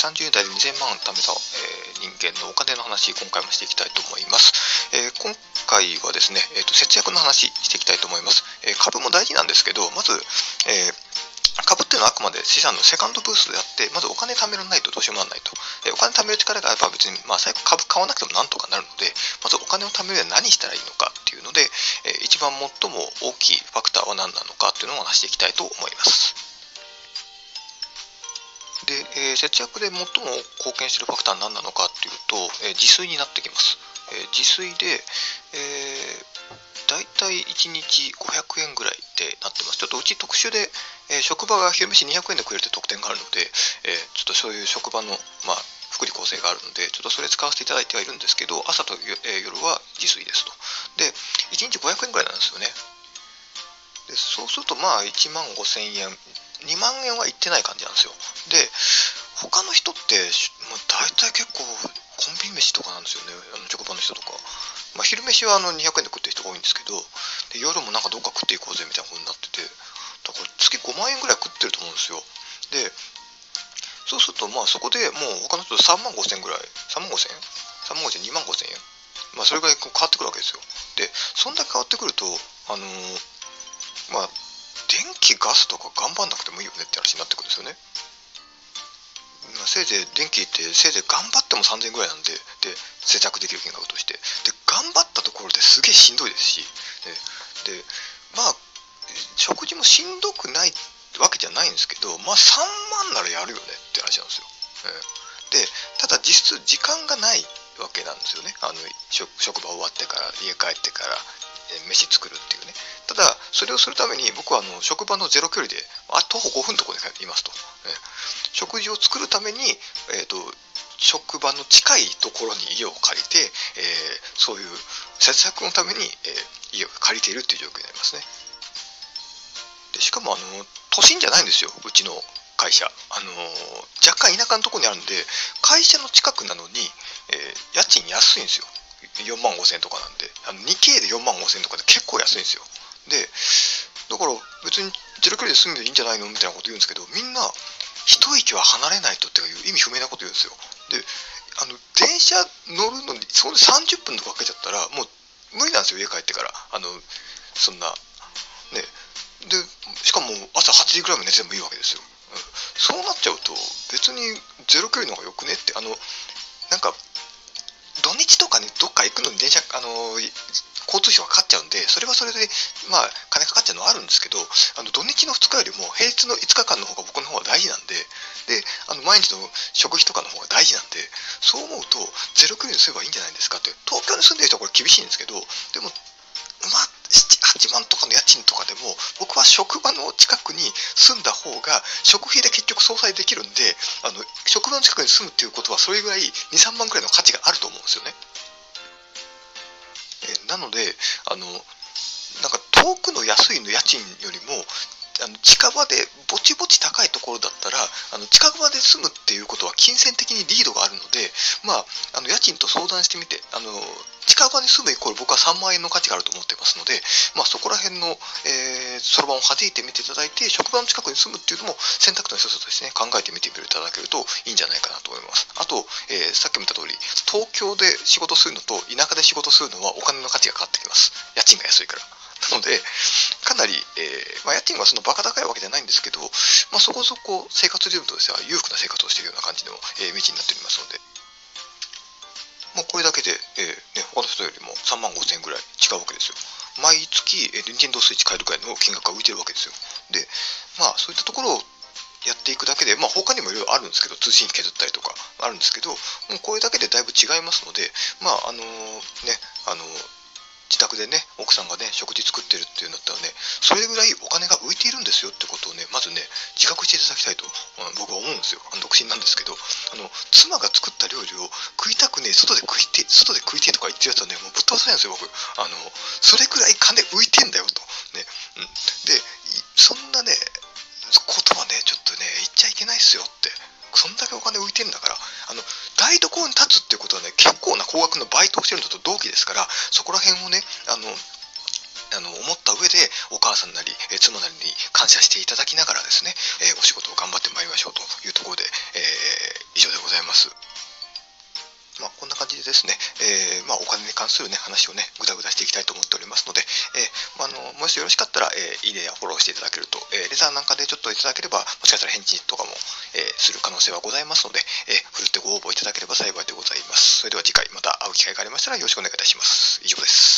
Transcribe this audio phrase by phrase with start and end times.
[0.00, 4.96] 30代で2000万貯めた、えー、人間のお金の話、今回もしていきたいと思います。
[4.96, 5.36] えー、今
[5.68, 8.42] 回はですね、えーと、節約の話していきたいと思います。
[8.64, 10.16] え株も大事なんですけど、まず、
[10.66, 10.88] え
[11.68, 15.52] 株っていうのはあくまで資産のセカンドブースであって、まずお金貯められないとどうしようもならないと。
[15.84, 19.12] えお金貯める力があれば別に、まあ、最後株買わなくてもなんとかなるので、
[19.44, 21.60] まずお金を貯めるには何したらいいのかっていうので、
[22.08, 26.49] え一番最も大きいファクターは何なのかっていうのを話していきたいと思います。
[28.90, 28.98] で、
[29.30, 30.02] えー、節約で最も
[30.58, 32.34] 貢献しているファクターは何なのかっていうと、
[32.66, 33.78] えー、自炊になってきます。
[34.10, 34.98] えー、自炊で、
[35.54, 36.18] え、
[36.90, 39.78] 大体1日500円ぐらいでなってます。
[39.78, 40.66] ちょっとうち特殊で、
[41.14, 43.46] え、職場が昼飯200円で食えるって特典があるので、
[43.86, 45.14] え、ちょっとそういう職場の、
[45.46, 45.62] まあ、
[45.94, 50.50] 福利厚生があるので、ちょっとそれ使わせていただいてはいるんですけど、朝と、え、夜は自炊ですと。
[50.98, 51.14] で、
[51.54, 52.66] 1日500円ぐらいなんですよね。
[54.10, 56.10] でそうするとまあ1万5000円
[56.66, 58.12] 2万円はいってない感じなんですよ。
[58.50, 58.70] で
[59.40, 60.20] 他の人って
[60.68, 63.32] もう大体結構コンビニ飯とかなんですよね。
[63.56, 64.36] あの職場の人とか、
[64.96, 67.00] まあ、昼飯はあの200円で食ってる人が多いんですけど
[67.52, 72.20] で夜もなんかどっか食っていこうぜみたいなことになっててだから月5万円ぐらい食ってると思うんですよ。
[72.76, 72.92] で
[74.06, 76.60] そうするとまあそこでもう他の人と3万5千円ぐらい。
[76.92, 77.38] 3万5千円
[77.88, 78.76] ？3万5千円？2万5千円？
[79.38, 80.60] まあそれぐらい変わってくるわけですよ。
[80.98, 82.26] でそんだけ変わってくると
[82.68, 84.49] あのー、まあ
[84.90, 87.78] 電気ガスとか頑張んなくてもいいよねって話になってくるんですよね。
[89.56, 92.34] まあ、せいぜい電気ってせいぜい頑張っても3000円ぐらいなんで
[92.66, 92.74] で
[93.06, 94.14] 節約できる金額として。
[94.14, 96.66] で頑張ったところですげえしんどいですし。
[97.64, 97.84] でで
[98.34, 98.54] まあ
[99.36, 100.74] 食事もしんどくない
[101.18, 102.58] わけじゃないんですけどまあ3
[103.06, 104.46] 万ならやるよねって話なんですよ。
[105.50, 105.66] で
[105.98, 107.42] ただ実質時間がない
[107.78, 108.54] わけなんですよね。
[108.60, 108.78] あの
[109.38, 111.16] 職場終わってから家帰ってから。
[111.88, 112.74] 飯作るっていうね。
[113.06, 115.76] ただそれをするために僕はあの職場のゼロ距離で
[116.10, 117.90] あ徒歩5分のところでいますと、ね、
[118.52, 119.58] 食事を作るために、
[120.14, 120.36] えーと、
[120.98, 124.66] 職場の近いところに家を借りて、えー、そういう
[125.18, 128.22] 節約のために、えー、家を借りているっていう状況になりますね。
[129.92, 130.64] でしかもあの
[130.94, 132.12] 都心じゃないんですようちの
[132.60, 133.32] 会社、あの
[134.06, 135.16] 若干田舎のところにあるんで
[135.62, 136.76] 会社の近くなのに、
[137.32, 138.66] えー、家賃安いんですよ。
[139.24, 142.62] 4万5千とかなんで、あの 2K で4万5千とかで結構安いんですよ。
[143.08, 143.28] で、
[144.10, 144.32] だから
[144.64, 147.40] 別にゼロ距離で住んでいいんじゃないのみたいなこと言うんですけど、みんな
[148.04, 150.52] 一息は離れないとっていう意味不明なこと言うんですよ。
[150.90, 150.98] で、
[151.62, 152.36] あの、電車
[152.74, 155.08] 乗るのに、そこで30分とかかけちゃったら、もう
[155.58, 156.50] 無理なんですよ、家帰ってから。
[156.72, 156.88] あの、
[157.54, 157.86] そんな、
[158.72, 158.82] ね。
[159.46, 159.56] で、
[160.02, 162.02] しかも朝8時ぐらいまで寝てもいいわけですよ。
[162.76, 163.52] そうなっちゃうと、
[163.92, 165.90] 別にゼロ距離の方がよくねって、あの、
[166.70, 166.94] なんか、
[168.10, 170.18] 土日とかね、どっか行くのに電車、あの
[170.90, 172.42] 交通費はかかっちゃうんで、それはそれで、
[172.90, 177.94] まあ、金かかっちゃうのはあるんですけど、あの土日の2日よりも平日の5日間の方が僕の方が大事なんで、
[178.50, 179.38] で、あの毎日の
[179.78, 180.98] 食費とかの方が大事なんで、
[181.38, 182.02] そう思うと、
[182.34, 190.62] ゼロクリーンすればいいんじゃないですかって、東京に住んでる人はこれ厳しいんですけど、でも、まあ、8万とかの家賃とかでも、僕は職場の近くに
[190.94, 198.14] 住んだ方が、食費で結局相殺できるんで、あの、職場の近くに住むっていうことは、それぐらい2、3万くらいの価値があると思うんですよね。
[200.22, 200.94] えなので、
[201.26, 204.64] あの、なんか遠くの安いの家賃よりも、
[205.22, 205.96] あの近場で
[206.28, 207.76] ぼちぼち高いところだったら
[208.14, 211.30] あの近場で住むっていうことは金銭的にリードがあるので、
[211.64, 211.84] まあ、
[212.16, 213.68] あの家賃と相談してみてあの
[214.40, 216.96] 近場に住むイコール僕は3万円の価値があると思ってますので、
[217.36, 218.16] まあ、そこら辺の
[219.04, 225.44] そろばんを弾いてみていただいて職場の近くに住むっていうのも選択肢の一つとしてね考えてみていただけるといいんじゃないかなと思います。
[225.60, 226.96] あと、えー、さっきも言った通り
[227.28, 231.12] 東京で仕事するのと田舎で仕事するのはお金の価値が変わってきます。
[231.36, 232.02] 家賃が安いから。
[232.48, 232.80] なので、
[233.44, 236.20] かなり、えー、まあ、家賃はそのバカ高いわけじゃないんですけど、
[236.72, 240.96] まあ、そこそこ生活リズムとしては裕福な生活をしているような感じの、えー、道になっておりますので、
[242.80, 243.28] もうこれだけで、
[243.60, 246.36] えーね、他の人よりも3万5千円ぐらい違うわけですよ。
[246.80, 249.76] 毎月、えー、Nintendo Switch 買えるくらいの金額が浮いてるわけですよ。
[250.16, 250.24] で、
[250.80, 251.62] まあ、そういったところを
[252.24, 255.12] やっていくだけで、まあ、他にもいろいろあるんですけど、通信削ったりとか
[255.44, 255.96] あるんですけど、も
[256.36, 257.84] うこれだけでだいぶ違いますので、
[258.24, 258.64] まあ、あのー、
[259.28, 259.36] ね、
[259.68, 260.19] あのー
[260.70, 266.22] 自宅でね、奥さんがね、食事作ってるっていうんだったらね、それぐらいお金が浮いているんですよってことをね、まずね、
[266.54, 267.42] 自覚していただきたいと、
[267.98, 268.62] 僕は思うんですよ。
[268.70, 275.26] あの独身なんですけど、あの、妻が作った料理を食いたくね、外で食いて、外で食いてとか言ってるやつはね、もうぶっ飛ばさないんですよ、僕。
[275.58, 275.74] あの、
[276.22, 277.82] それぐらい金浮いてんだよと。
[278.14, 278.22] ね。
[278.56, 278.70] うん、
[279.10, 279.18] で、
[279.74, 280.38] そんなね、
[281.26, 283.50] ことはね、ちょっとね、言っちゃいけないっすよって。
[283.94, 285.18] そんだけお金浮いてんだから、
[285.48, 285.62] あの、
[286.10, 289.62] 台所に立つっていうことはね、結構な高額のバイトをしてるのと同期ですから、
[289.94, 290.58] そこら辺をね、
[290.90, 291.06] あの、
[292.10, 292.98] あの思った上で
[293.30, 296.34] お母さんなり、え妻なりに感謝していただきながらですね、
[296.66, 300.50] えお仕事を頑張ってまいりましょうというところで、えー、以上でございます。
[302.00, 306.62] まあ、こんな感じでですね、えー、まあ、お金に関する、ね、話をね、ぐだぐだしていきたいと思っておりますので、
[306.96, 312.70] えー、まあ、のもしよろしかったらえーいいねやフォローしていただけると、えレザーなんかでちょっといただければ、もしかしたら返事とかも、
[313.14, 317.22] えする可能性はございますので、えふるってご応募いただければ幸いでございます。
[317.22, 319.80] それでは次回また会う機会がありましたらよろしくお願いいたします。
[319.84, 320.29] 以上です。